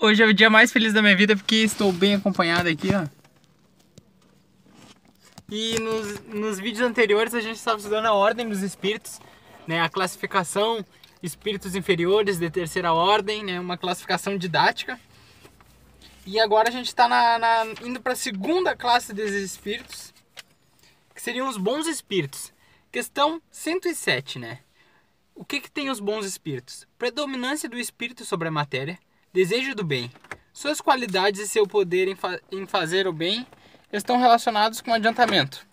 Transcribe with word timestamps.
Hoje 0.00 0.22
é 0.22 0.26
o 0.26 0.32
dia 0.32 0.48
mais 0.48 0.70
feliz 0.70 0.92
da 0.92 1.02
minha 1.02 1.16
vida 1.16 1.34
porque 1.36 1.56
estou 1.56 1.90
bem 1.90 2.14
acompanhado 2.14 2.68
aqui, 2.68 2.90
ó. 2.94 3.04
E 5.50 5.76
nos, 5.80 6.20
nos 6.26 6.60
vídeos 6.60 6.88
anteriores 6.88 7.34
a 7.34 7.40
gente 7.40 7.56
estava 7.56 7.78
estudando 7.78 8.06
a 8.06 8.12
ordem 8.12 8.48
dos 8.48 8.62
espíritos, 8.62 9.20
né? 9.66 9.80
A 9.80 9.88
classificação 9.88 10.84
espíritos 11.20 11.74
inferiores 11.74 12.38
de 12.38 12.48
terceira 12.48 12.92
ordem, 12.92 13.42
né? 13.42 13.58
Uma 13.58 13.76
classificação 13.76 14.38
didática. 14.38 15.00
E 16.24 16.38
agora 16.38 16.68
a 16.68 16.72
gente 16.72 16.86
está 16.86 17.08
na, 17.08 17.36
na, 17.36 17.64
indo 17.82 18.00
para 18.00 18.12
a 18.12 18.16
segunda 18.16 18.76
classe 18.76 19.12
desses 19.12 19.42
espíritos, 19.42 20.14
que 21.12 21.20
seriam 21.20 21.48
os 21.48 21.56
bons 21.56 21.88
espíritos. 21.88 22.52
Questão 22.92 23.42
107, 23.50 24.38
né? 24.38 24.60
O 25.34 25.44
que, 25.44 25.60
que 25.60 25.70
tem 25.70 25.90
os 25.90 25.98
bons 25.98 26.24
espíritos? 26.24 26.86
Predominância 26.96 27.68
do 27.68 27.76
espírito 27.76 28.24
sobre 28.24 28.46
a 28.46 28.52
matéria, 28.52 28.96
desejo 29.32 29.74
do 29.74 29.84
bem. 29.84 30.10
Suas 30.52 30.80
qualidades 30.80 31.40
e 31.40 31.48
seu 31.48 31.66
poder 31.66 32.08
em, 32.08 32.16
fa 32.16 32.40
em 32.50 32.66
fazer 32.66 33.06
o 33.06 33.12
bem 33.12 33.46
estão 33.92 34.18
relacionados 34.18 34.80
com 34.80 34.92
adiantamento. 34.92 35.66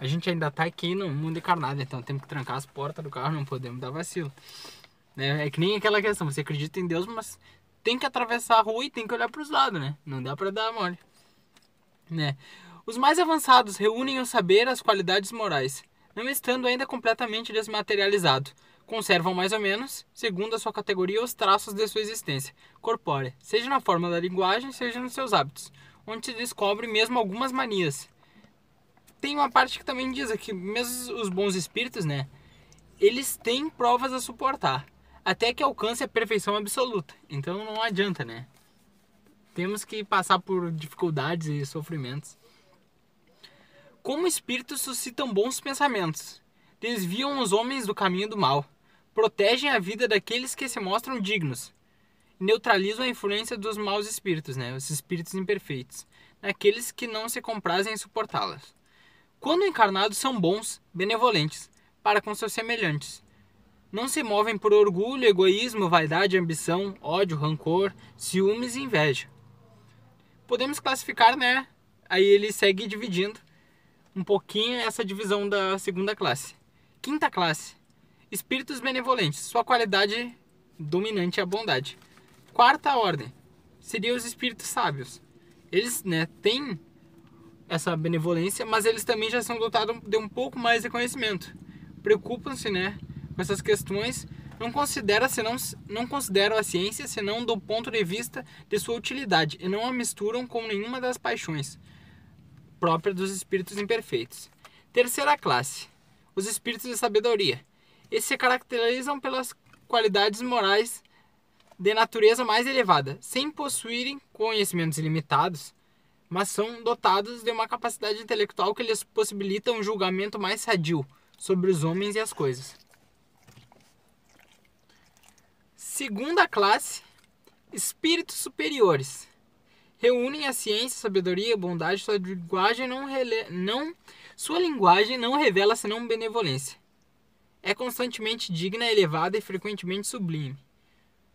A 0.00 0.06
gente 0.06 0.30
ainda 0.30 0.46
está 0.46 0.64
aqui 0.64 0.94
no 0.94 1.08
mundo 1.08 1.38
encarnado, 1.38 1.82
então 1.82 2.00
temos 2.00 2.22
que 2.22 2.28
trancar 2.28 2.56
as 2.56 2.64
portas 2.64 3.02
do 3.02 3.10
carro, 3.10 3.32
não 3.32 3.44
podemos 3.44 3.80
dar 3.80 3.90
vacilo. 3.90 4.32
Né? 5.16 5.46
É 5.46 5.50
que 5.50 5.58
nem 5.58 5.76
aquela 5.76 6.00
questão, 6.00 6.30
você 6.30 6.42
acredita 6.42 6.78
em 6.78 6.86
Deus, 6.86 7.04
mas 7.06 7.38
tem 7.82 7.98
que 7.98 8.06
atravessar 8.06 8.58
a 8.58 8.62
rua 8.62 8.84
e 8.84 8.90
tem 8.90 9.06
que 9.06 9.14
olhar 9.14 9.28
para 9.28 9.42
os 9.42 9.50
lados, 9.50 9.80
né? 9.80 9.96
Não 10.06 10.22
dá 10.22 10.36
para 10.36 10.52
dar 10.52 10.72
mole. 10.72 10.98
Né? 12.08 12.36
Os 12.86 12.96
mais 12.96 13.18
avançados 13.18 13.76
reúnem 13.76 14.20
o 14.20 14.26
saber 14.26 14.68
as 14.68 14.80
qualidades 14.80 15.32
morais, 15.32 15.82
não 16.14 16.28
estando 16.28 16.66
ainda 16.66 16.86
completamente 16.86 17.52
desmaterializado. 17.52 18.52
Conservam 18.88 19.34
mais 19.34 19.52
ou 19.52 19.60
menos, 19.60 20.06
segundo 20.14 20.56
a 20.56 20.58
sua 20.58 20.72
categoria, 20.72 21.22
os 21.22 21.34
traços 21.34 21.74
de 21.74 21.86
sua 21.86 22.00
existência 22.00 22.54
corpórea, 22.80 23.34
seja 23.38 23.68
na 23.68 23.80
forma 23.80 24.08
da 24.08 24.18
linguagem, 24.18 24.72
seja 24.72 24.98
nos 24.98 25.12
seus 25.12 25.34
hábitos, 25.34 25.70
onde 26.06 26.24
se 26.24 26.32
descobre 26.32 26.86
mesmo 26.86 27.18
algumas 27.18 27.52
manias. 27.52 28.08
Tem 29.20 29.36
uma 29.36 29.50
parte 29.50 29.78
que 29.78 29.84
também 29.84 30.10
diz 30.10 30.32
que 30.38 30.54
mesmo 30.54 31.20
os 31.20 31.28
bons 31.28 31.54
espíritos, 31.54 32.06
né, 32.06 32.26
eles 32.98 33.36
têm 33.36 33.68
provas 33.68 34.10
a 34.10 34.20
suportar, 34.20 34.86
até 35.22 35.52
que 35.52 35.62
alcance 35.62 36.02
a 36.02 36.08
perfeição 36.08 36.56
absoluta. 36.56 37.14
Então 37.28 37.62
não 37.66 37.82
adianta, 37.82 38.24
né? 38.24 38.46
Temos 39.54 39.84
que 39.84 40.02
passar 40.02 40.38
por 40.38 40.72
dificuldades 40.72 41.48
e 41.48 41.66
sofrimentos. 41.66 42.38
Como 44.02 44.26
espíritos 44.26 44.80
suscitam 44.80 45.30
bons 45.30 45.60
pensamentos, 45.60 46.40
desviam 46.80 47.38
os 47.38 47.52
homens 47.52 47.86
do 47.86 47.94
caminho 47.94 48.30
do 48.30 48.38
mal, 48.38 48.64
protegem 49.18 49.68
a 49.68 49.80
vida 49.80 50.06
daqueles 50.06 50.54
que 50.54 50.68
se 50.68 50.78
mostram 50.78 51.18
dignos, 51.18 51.74
neutralizam 52.38 53.04
a 53.04 53.08
influência 53.08 53.56
dos 53.58 53.76
maus 53.76 54.08
espíritos, 54.08 54.56
né, 54.56 54.72
os 54.76 54.90
espíritos 54.90 55.34
imperfeitos, 55.34 56.06
naqueles 56.40 56.92
que 56.92 57.08
não 57.08 57.28
se 57.28 57.42
comprazem 57.42 57.92
em 57.94 57.96
suportá-las. 57.96 58.76
Quando 59.40 59.64
encarnados 59.64 60.18
são 60.18 60.40
bons, 60.40 60.80
benevolentes, 60.94 61.68
para 62.00 62.22
com 62.22 62.32
seus 62.32 62.52
semelhantes. 62.52 63.24
Não 63.90 64.06
se 64.06 64.22
movem 64.22 64.56
por 64.56 64.72
orgulho, 64.72 65.24
egoísmo, 65.24 65.88
vaidade, 65.88 66.38
ambição, 66.38 66.96
ódio, 67.00 67.36
rancor, 67.36 67.92
ciúmes 68.16 68.76
e 68.76 68.82
inveja. 68.82 69.28
Podemos 70.46 70.78
classificar, 70.78 71.36
né? 71.36 71.66
Aí 72.08 72.22
ele 72.22 72.52
segue 72.52 72.86
dividindo 72.86 73.40
um 74.14 74.22
pouquinho 74.22 74.78
essa 74.78 75.04
divisão 75.04 75.48
da 75.48 75.76
segunda 75.76 76.14
classe. 76.14 76.54
Quinta 77.02 77.28
classe: 77.28 77.77
espíritos 78.30 78.80
benevolentes. 78.80 79.40
Sua 79.40 79.64
qualidade 79.64 80.36
dominante 80.78 81.40
é 81.40 81.42
a 81.42 81.46
bondade. 81.46 81.98
Quarta 82.52 82.96
ordem 82.96 83.32
seria 83.80 84.14
os 84.14 84.24
espíritos 84.24 84.66
sábios. 84.66 85.22
Eles, 85.70 86.02
né, 86.04 86.26
têm 86.40 86.78
essa 87.68 87.96
benevolência, 87.96 88.64
mas 88.64 88.84
eles 88.84 89.04
também 89.04 89.30
já 89.30 89.42
são 89.42 89.58
dotados 89.58 90.00
de 90.06 90.16
um 90.16 90.28
pouco 90.28 90.58
mais 90.58 90.82
de 90.82 90.90
conhecimento. 90.90 91.54
Preocupam-se, 92.02 92.70
né, 92.70 92.98
com 93.34 93.42
essas 93.42 93.60
questões, 93.60 94.26
não 94.58 94.72
considera 94.72 95.28
senão 95.28 95.56
não 95.88 96.06
consideram 96.06 96.56
a 96.56 96.62
ciência 96.62 97.06
senão 97.06 97.44
do 97.44 97.58
ponto 97.58 97.90
de 97.90 98.02
vista 98.02 98.44
de 98.68 98.78
sua 98.78 98.96
utilidade 98.96 99.56
e 99.60 99.68
não 99.68 99.86
a 99.86 99.92
misturam 99.92 100.46
com 100.46 100.66
nenhuma 100.66 101.00
das 101.00 101.16
paixões 101.16 101.78
própria 102.78 103.12
dos 103.12 103.30
espíritos 103.30 103.76
imperfeitos. 103.78 104.50
Terceira 104.92 105.36
classe: 105.36 105.88
os 106.34 106.46
espíritos 106.46 106.88
de 106.88 106.96
sabedoria. 106.96 107.60
Esses 108.10 108.26
se 108.26 108.36
caracterizam 108.36 109.20
pelas 109.20 109.54
qualidades 109.86 110.40
morais 110.40 111.02
de 111.78 111.94
natureza 111.94 112.44
mais 112.44 112.66
elevada, 112.66 113.18
sem 113.20 113.50
possuírem 113.50 114.20
conhecimentos 114.32 114.98
limitados, 114.98 115.74
mas 116.28 116.48
são 116.48 116.82
dotados 116.82 117.42
de 117.42 117.50
uma 117.50 117.68
capacidade 117.68 118.20
intelectual 118.20 118.74
que 118.74 118.82
lhes 118.82 119.02
possibilita 119.02 119.72
um 119.72 119.82
julgamento 119.82 120.38
mais 120.38 120.60
sadio 120.60 121.06
sobre 121.38 121.70
os 121.70 121.84
homens 121.84 122.16
e 122.16 122.20
as 122.20 122.32
coisas. 122.32 122.74
Segunda 125.76 126.48
classe: 126.48 127.02
espíritos 127.72 128.36
superiores 128.36 129.28
reúnem 129.98 130.46
a 130.46 130.52
ciência, 130.52 131.00
sabedoria, 131.00 131.56
bondade, 131.56 132.02
sua 132.02 132.18
linguagem 132.18 132.86
não, 132.86 133.04
rele... 133.06 133.46
não 133.50 133.94
sua 134.36 134.58
linguagem 134.58 135.18
não 135.18 135.36
revela 135.36 135.74
senão 135.74 136.06
benevolência. 136.06 136.78
É 137.62 137.74
constantemente 137.74 138.52
digna, 138.52 138.86
elevada 138.86 139.36
e 139.36 139.40
frequentemente 139.40 140.06
sublime. 140.06 140.58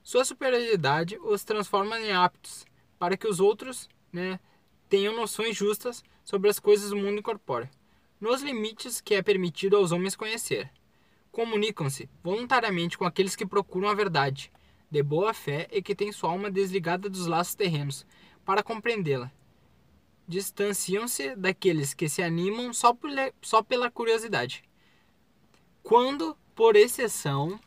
Sua 0.02 0.26
superioridade 0.26 1.18
os 1.20 1.44
transforma 1.44 2.00
em 2.00 2.12
aptos 2.12 2.66
para 3.00 3.18
que 3.18 3.28
os 3.28 3.40
outros, 3.40 3.90
né, 4.12 4.40
tenham 4.88 5.16
noções 5.16 5.56
justas 5.56 6.04
sobre 6.24 6.50
as 6.50 6.60
coisas 6.60 6.90
do 6.90 6.96
mundo 6.96 7.20
incorpóreo, 7.20 7.70
nos 8.20 8.42
limites 8.42 9.02
que 9.02 9.16
é 9.16 9.22
permitido 9.22 9.76
aos 9.76 9.92
homens 9.92 10.16
conhecer. 10.16 10.72
Comunicam-se 11.32 12.10
voluntariamente 12.24 12.98
com 12.98 13.06
aqueles 13.06 13.36
que 13.36 13.46
procuram 13.46 13.90
a 13.90 13.94
verdade, 13.94 14.52
de 14.90 15.02
boa 15.02 15.34
fé 15.34 15.68
e 15.72 15.82
que 15.82 15.96
têm 15.96 16.12
sua 16.12 16.30
alma 16.30 16.52
desligada 16.52 17.10
dos 17.10 17.26
laços 17.26 17.56
terrenos, 17.56 18.06
para 18.46 18.62
compreendê-la. 18.64 19.32
Distanciam-se 20.28 21.36
daqueles 21.36 21.94
que 21.94 22.08
se 22.08 22.22
animam 22.22 22.74
só, 22.74 22.94
por, 22.94 23.10
só 23.42 23.62
pela 23.64 23.90
curiosidade. 23.90 24.64
Quando, 25.84 26.36
por 26.56 26.78
exceção, 26.78 27.60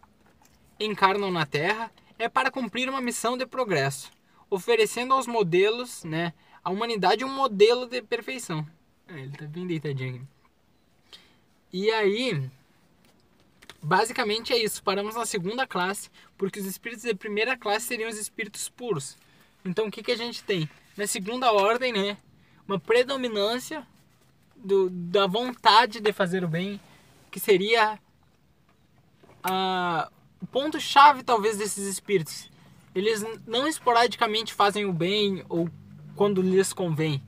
encarnam 0.80 1.30
na 1.30 1.44
Terra, 1.44 1.92
é 2.18 2.28
para 2.28 2.50
cumprir 2.50 2.88
uma 2.88 3.00
missão 3.00 3.36
de 3.36 3.46
progresso, 3.46 4.10
oferecendo 4.48 5.12
aos 5.12 5.26
modelos, 5.26 6.02
né, 6.02 6.32
à 6.64 6.70
humanidade 6.70 7.24
um 7.24 7.32
modelo 7.32 7.86
de 7.86 8.00
perfeição. 8.00 8.66
É, 9.06 9.20
ele 9.20 9.36
tá 9.36 9.44
bem 9.44 9.66
deitadinho. 9.66 10.26
E 11.72 11.90
aí, 11.90 12.50
basicamente 13.82 14.52
é 14.52 14.58
isso. 14.58 14.82
Paramos 14.82 15.14
na 15.14 15.26
segunda 15.26 15.66
classe, 15.66 16.10
porque 16.38 16.58
os 16.58 16.66
espíritos 16.66 17.04
de 17.04 17.14
primeira 17.14 17.56
classe 17.56 17.86
seriam 17.86 18.08
os 18.08 18.16
espíritos 18.16 18.68
puros. 18.68 19.16
Então 19.64 19.86
o 19.86 19.90
que, 19.90 20.02
que 20.02 20.12
a 20.12 20.16
gente 20.16 20.42
tem? 20.42 20.68
Na 20.96 21.06
segunda 21.06 21.52
ordem, 21.52 21.92
né? 21.92 22.16
Uma 22.66 22.80
predominância 22.80 23.86
do, 24.56 24.88
da 24.88 25.26
vontade 25.26 26.00
de 26.00 26.12
fazer 26.12 26.42
o 26.42 26.48
bem, 26.48 26.80
que 27.30 27.38
seria 27.38 27.98
o 30.40 30.46
ponto-chave, 30.46 31.22
talvez, 31.22 31.56
desses 31.56 31.86
espíritos. 31.86 32.50
Eles 32.94 33.24
não 33.46 33.66
esporadicamente 33.66 34.54
fazem 34.54 34.84
o 34.84 34.92
bem 34.92 35.44
ou 35.48 35.68
quando 36.14 36.40
lhes 36.40 36.72
convém. 36.72 37.22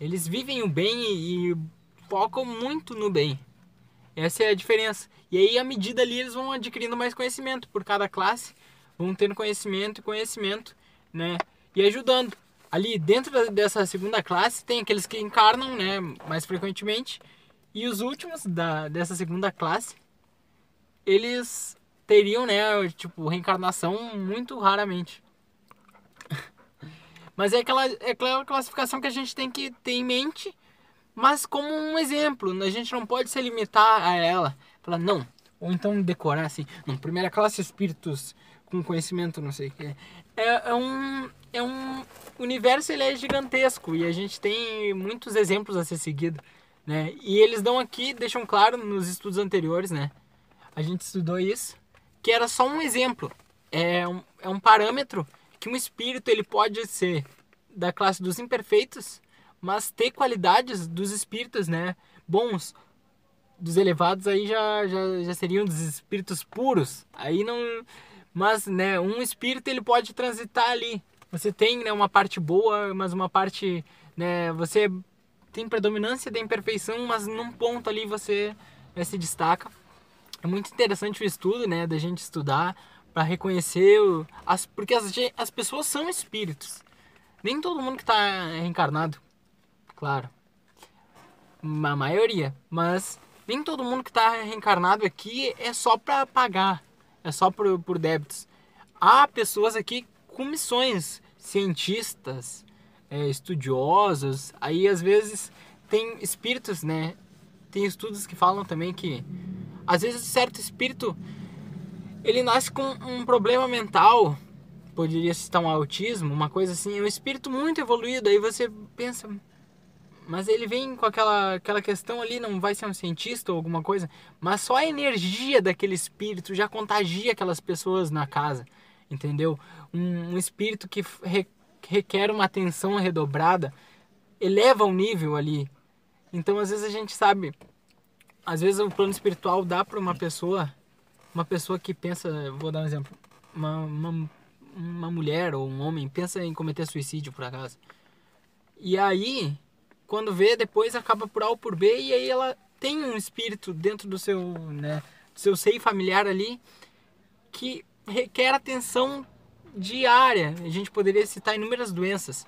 Eles 0.00 0.26
vivem 0.26 0.62
o 0.62 0.68
bem 0.68 1.02
e, 1.12 1.52
e 1.52 1.56
focam 2.08 2.44
muito 2.44 2.94
no 2.94 3.10
bem. 3.10 3.38
Essa 4.16 4.44
é 4.44 4.48
a 4.50 4.54
diferença. 4.54 5.08
E 5.30 5.38
aí, 5.38 5.58
à 5.58 5.64
medida 5.64 6.02
ali, 6.02 6.20
eles 6.20 6.34
vão 6.34 6.52
adquirindo 6.52 6.96
mais 6.96 7.14
conhecimento 7.14 7.68
por 7.68 7.84
cada 7.84 8.08
classe, 8.08 8.54
vão 8.98 9.14
tendo 9.14 9.34
conhecimento 9.34 9.98
e 9.98 10.02
conhecimento, 10.02 10.76
né? 11.12 11.38
e 11.74 11.82
ajudando. 11.82 12.36
Ali 12.70 12.98
dentro 12.98 13.50
dessa 13.50 13.86
segunda 13.86 14.22
classe 14.22 14.64
tem 14.64 14.80
aqueles 14.80 15.06
que 15.06 15.18
encarnam, 15.18 15.76
né, 15.76 16.00
mais 16.28 16.44
frequentemente, 16.44 17.20
e 17.74 17.86
os 17.86 18.00
últimos 18.00 18.44
da, 18.44 18.88
dessa 18.88 19.14
segunda 19.14 19.50
classe, 19.50 19.96
eles 21.06 21.76
teriam, 22.06 22.46
né, 22.46 22.88
tipo, 22.96 23.28
reencarnação 23.28 24.16
muito 24.16 24.58
raramente. 24.58 25.22
Mas 27.36 27.52
é 27.52 27.58
aquela, 27.58 27.86
é 27.86 28.10
aquela 28.10 28.44
classificação 28.44 29.00
que 29.00 29.06
a 29.06 29.10
gente 29.10 29.34
tem 29.34 29.50
que 29.50 29.70
ter 29.82 29.92
em 29.92 30.04
mente, 30.04 30.54
mas 31.14 31.46
como 31.46 31.68
um 31.68 31.96
exemplo, 31.96 32.50
a 32.62 32.70
gente 32.70 32.92
não 32.92 33.06
pode 33.06 33.30
se 33.30 33.40
limitar 33.40 34.02
a 34.02 34.16
ela. 34.16 34.56
Falar, 34.82 34.98
não, 34.98 35.24
ou 35.60 35.72
então 35.72 36.02
decorar 36.02 36.46
assim, 36.46 36.66
não, 36.84 36.96
primeira 36.96 37.30
classe 37.30 37.60
espíritos 37.60 38.34
com 38.66 38.82
conhecimento, 38.82 39.40
não 39.40 39.52
sei 39.52 39.68
o 39.68 39.70
que. 39.70 39.96
É, 40.36 40.70
é, 40.70 40.74
um, 40.74 41.30
é 41.52 41.62
um 41.62 42.04
universo 42.38 42.92
ele 42.92 43.04
é 43.04 43.14
gigantesco 43.14 43.94
e 43.94 44.04
a 44.04 44.10
gente 44.10 44.40
tem 44.40 44.92
muitos 44.92 45.36
exemplos 45.36 45.76
a 45.76 45.84
ser 45.84 45.96
seguido, 45.96 46.40
né? 46.84 47.12
E 47.22 47.38
eles 47.38 47.62
dão 47.62 47.78
aqui, 47.78 48.12
deixam 48.12 48.44
claro 48.44 48.76
nos 48.76 49.08
estudos 49.08 49.38
anteriores, 49.38 49.90
né? 49.90 50.10
A 50.76 50.82
gente 50.82 51.02
estudou 51.02 51.38
isso, 51.38 51.76
que 52.22 52.32
era 52.32 52.48
só 52.48 52.66
um 52.66 52.80
exemplo, 52.80 53.30
é 53.70 54.06
um, 54.06 54.22
é 54.40 54.48
um 54.48 54.58
parâmetro 54.58 55.26
que 55.60 55.68
um 55.68 55.76
espírito 55.76 56.28
ele 56.28 56.42
pode 56.42 56.86
ser 56.86 57.24
da 57.74 57.92
classe 57.92 58.22
dos 58.22 58.38
imperfeitos, 58.38 59.20
mas 59.60 59.90
ter 59.90 60.10
qualidades 60.10 60.86
dos 60.86 61.10
espíritos, 61.10 61.68
né, 61.68 61.96
bons. 62.26 62.74
Dos 63.58 63.76
elevados 63.76 64.26
aí 64.26 64.46
já, 64.46 64.86
já, 64.86 65.22
já 65.22 65.34
seriam 65.34 65.64
dos 65.64 65.80
espíritos 65.80 66.44
puros. 66.44 67.06
Aí 67.12 67.44
não, 67.44 67.56
mas 68.32 68.66
né, 68.66 68.98
um 69.00 69.22
espírito 69.22 69.68
ele 69.68 69.80
pode 69.80 70.12
transitar 70.12 70.70
ali. 70.70 71.02
Você 71.30 71.52
tem 71.52 71.82
né, 71.82 71.92
uma 71.92 72.08
parte 72.08 72.38
boa, 72.38 72.92
mas 72.92 73.12
uma 73.12 73.28
parte, 73.28 73.84
né, 74.16 74.52
você 74.52 74.90
tem 75.52 75.68
predominância 75.68 76.30
da 76.30 76.38
imperfeição, 76.38 77.06
mas 77.06 77.26
num 77.26 77.52
ponto 77.52 77.88
ali 77.88 78.04
você 78.06 78.54
né, 78.94 79.04
se 79.04 79.16
destaca. 79.16 79.70
É 80.44 80.46
muito 80.46 80.70
interessante 80.70 81.22
o 81.22 81.24
estudo, 81.24 81.66
né, 81.66 81.86
da 81.86 81.96
gente 81.96 82.18
estudar 82.18 82.76
para 83.14 83.22
reconhecer 83.22 83.98
o, 83.98 84.26
as 84.44 84.66
porque 84.66 84.92
as, 84.92 85.10
as 85.38 85.50
pessoas 85.50 85.86
são 85.86 86.06
espíritos. 86.06 86.82
Nem 87.42 87.62
todo 87.62 87.80
mundo 87.80 87.96
que 87.96 88.02
está 88.02 88.48
reencarnado, 88.48 89.16
claro. 89.96 90.28
A 91.62 91.96
maioria, 91.96 92.54
mas 92.68 93.18
nem 93.48 93.64
todo 93.64 93.82
mundo 93.82 94.04
que 94.04 94.10
está 94.10 94.32
reencarnado 94.42 95.06
aqui 95.06 95.54
é 95.58 95.72
só 95.72 95.96
para 95.96 96.26
pagar, 96.26 96.84
é 97.22 97.32
só 97.32 97.50
por, 97.50 97.78
por 97.78 97.98
débitos. 97.98 98.46
Há 99.00 99.26
pessoas 99.26 99.74
aqui 99.74 100.06
com 100.28 100.44
missões, 100.44 101.22
cientistas, 101.38 102.66
é, 103.08 103.28
estudiosos, 103.28 104.52
aí 104.60 104.86
às 104.86 105.00
vezes 105.00 105.50
tem 105.88 106.18
espíritos, 106.20 106.82
né? 106.82 107.14
Tem 107.70 107.86
estudos 107.86 108.26
que 108.26 108.36
falam 108.36 108.62
também 108.62 108.92
que 108.92 109.24
às 109.86 110.02
vezes 110.02 110.22
certo 110.22 110.60
espírito 110.60 111.16
ele 112.22 112.42
nasce 112.42 112.70
com 112.70 112.82
um 112.82 113.24
problema 113.24 113.68
mental, 113.68 114.36
poderia 114.94 115.34
citar 115.34 115.62
um 115.62 115.68
autismo, 115.68 116.32
uma 116.32 116.48
coisa 116.48 116.72
assim, 116.72 116.98
é 116.98 117.02
um 117.02 117.06
espírito 117.06 117.50
muito 117.50 117.80
evoluído, 117.80 118.28
aí 118.28 118.38
você 118.38 118.70
pensa, 118.96 119.28
mas 120.26 120.48
ele 120.48 120.66
vem 120.66 120.96
com 120.96 121.04
aquela, 121.04 121.54
aquela 121.54 121.82
questão 121.82 122.22
ali, 122.22 122.40
não 122.40 122.58
vai 122.58 122.74
ser 122.74 122.86
um 122.86 122.94
cientista 122.94 123.52
ou 123.52 123.56
alguma 123.56 123.82
coisa, 123.82 124.08
mas 124.40 124.62
só 124.62 124.76
a 124.76 124.86
energia 124.86 125.60
daquele 125.60 125.94
espírito 125.94 126.54
já 126.54 126.66
contagia 126.66 127.32
aquelas 127.32 127.60
pessoas 127.60 128.10
na 128.10 128.26
casa, 128.26 128.64
entendeu? 129.10 129.58
Um, 129.92 130.32
um 130.32 130.38
espírito 130.38 130.88
que 130.88 131.04
re, 131.22 131.46
requer 131.86 132.30
uma 132.30 132.44
atenção 132.44 132.96
redobrada 132.96 133.72
eleva 134.40 134.84
o 134.84 134.92
nível 134.92 135.36
ali. 135.36 135.68
Então, 136.32 136.58
às 136.58 136.70
vezes 136.70 136.84
a 136.84 136.90
gente 136.90 137.14
sabe, 137.14 137.52
às 138.44 138.60
vezes 138.60 138.80
o 138.80 138.90
plano 138.90 139.10
espiritual 139.10 139.64
dá 139.64 139.84
para 139.84 139.98
uma 139.98 140.14
pessoa, 140.14 140.72
uma 141.34 141.44
pessoa 141.44 141.78
que 141.78 141.94
pensa, 141.94 142.50
vou 142.52 142.70
dar 142.70 142.80
um 142.80 142.86
exemplo, 142.86 143.16
uma, 143.54 143.78
uma, 143.78 144.30
uma 144.76 145.10
mulher 145.10 145.54
ou 145.54 145.68
um 145.68 145.80
homem 145.80 146.08
pensa 146.08 146.44
em 146.44 146.52
cometer 146.52 146.86
suicídio 146.86 147.32
por 147.32 147.44
acaso. 147.44 147.78
E 148.78 148.98
aí, 148.98 149.56
quando 150.06 150.34
vê, 150.34 150.56
depois 150.56 150.94
acaba 150.94 151.26
por 151.26 151.42
A 151.42 151.48
ou 151.48 151.56
por 151.56 151.74
B 151.74 152.00
e 152.00 152.12
aí 152.12 152.28
ela 152.28 152.56
tem 152.78 153.02
um 153.02 153.16
espírito 153.16 153.72
dentro 153.72 154.08
do 154.08 154.18
seu, 154.18 154.40
né, 154.70 155.02
do 155.32 155.40
seu 155.40 155.56
seio 155.56 155.80
familiar 155.80 156.26
ali 156.26 156.60
que 157.50 157.84
requer 158.06 158.50
atenção 158.50 159.26
diária. 159.74 160.54
A 160.62 160.68
gente 160.68 160.90
poderia 160.90 161.26
citar 161.26 161.54
inúmeras 161.54 161.92
doenças. 161.92 162.46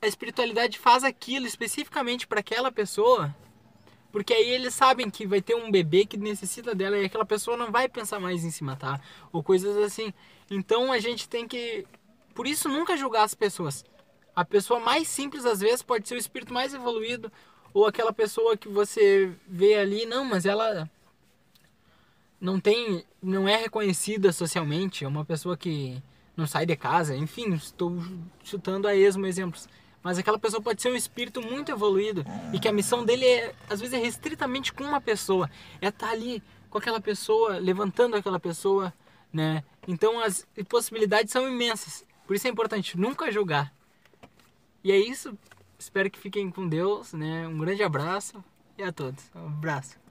A 0.00 0.06
espiritualidade 0.06 0.78
faz 0.78 1.02
aquilo 1.02 1.46
especificamente 1.46 2.26
para 2.26 2.40
aquela 2.40 2.70
pessoa, 2.70 3.34
porque 4.10 4.32
aí 4.32 4.48
eles 4.50 4.74
sabem 4.74 5.10
que 5.10 5.26
vai 5.26 5.40
ter 5.40 5.54
um 5.54 5.70
bebê 5.70 6.04
que 6.04 6.16
necessita 6.16 6.74
dela 6.74 6.98
e 6.98 7.04
aquela 7.04 7.24
pessoa 7.24 7.56
não 7.56 7.70
vai 7.70 7.88
pensar 7.88 8.18
mais 8.18 8.44
em 8.44 8.50
se 8.50 8.64
matar 8.64 9.02
ou 9.32 9.42
coisas 9.42 9.76
assim. 9.76 10.12
Então 10.50 10.90
a 10.90 10.98
gente 10.98 11.28
tem 11.28 11.46
que, 11.46 11.86
por 12.34 12.46
isso 12.46 12.68
nunca 12.68 12.96
julgar 12.96 13.24
as 13.24 13.34
pessoas. 13.34 13.84
A 14.34 14.44
pessoa 14.44 14.80
mais 14.80 15.08
simples 15.08 15.44
às 15.44 15.60
vezes 15.60 15.82
pode 15.82 16.08
ser 16.08 16.14
o 16.14 16.18
espírito 16.18 16.54
mais 16.54 16.72
evoluído 16.72 17.30
ou 17.74 17.86
aquela 17.86 18.12
pessoa 18.12 18.56
que 18.56 18.68
você 18.68 19.32
vê 19.46 19.74
ali, 19.74 20.06
não, 20.06 20.24
mas 20.24 20.46
ela 20.46 20.90
não 22.40 22.58
tem, 22.58 23.04
não 23.22 23.48
é 23.48 23.56
reconhecida 23.56 24.32
socialmente, 24.32 25.04
é 25.04 25.08
uma 25.08 25.24
pessoa 25.24 25.56
que 25.56 26.00
não 26.36 26.46
sai 26.46 26.64
de 26.64 26.76
casa, 26.76 27.16
enfim, 27.16 27.52
estou 27.54 28.00
chutando 28.44 28.86
a 28.86 28.94
esmo 28.94 29.26
exemplos. 29.26 29.68
Mas 30.08 30.16
aquela 30.16 30.38
pessoa 30.38 30.62
pode 30.62 30.80
ser 30.80 30.90
um 30.90 30.96
espírito 30.96 31.42
muito 31.42 31.70
evoluído 31.70 32.24
e 32.50 32.58
que 32.58 32.66
a 32.66 32.72
missão 32.72 33.04
dele 33.04 33.26
é, 33.26 33.54
às 33.68 33.78
vezes 33.78 33.92
é 33.92 34.02
restritamente 34.02 34.72
com 34.72 34.82
uma 34.82 35.02
pessoa, 35.02 35.50
é 35.82 35.88
estar 35.88 36.08
ali 36.08 36.42
com 36.70 36.78
aquela 36.78 36.98
pessoa, 36.98 37.58
levantando 37.58 38.16
aquela 38.16 38.40
pessoa, 38.40 38.90
né? 39.30 39.62
Então 39.86 40.18
as 40.18 40.46
possibilidades 40.66 41.30
são 41.30 41.46
imensas. 41.46 42.06
Por 42.26 42.34
isso 42.34 42.46
é 42.46 42.50
importante 42.50 42.98
nunca 42.98 43.30
julgar. 43.30 43.70
E 44.82 44.90
é 44.90 44.96
isso. 44.96 45.36
Espero 45.78 46.10
que 46.10 46.18
fiquem 46.18 46.50
com 46.50 46.66
Deus, 46.66 47.12
né? 47.12 47.46
Um 47.46 47.58
grande 47.58 47.82
abraço 47.82 48.42
e 48.78 48.82
a 48.82 48.90
todos. 48.90 49.30
Um 49.34 49.44
abraço. 49.48 50.07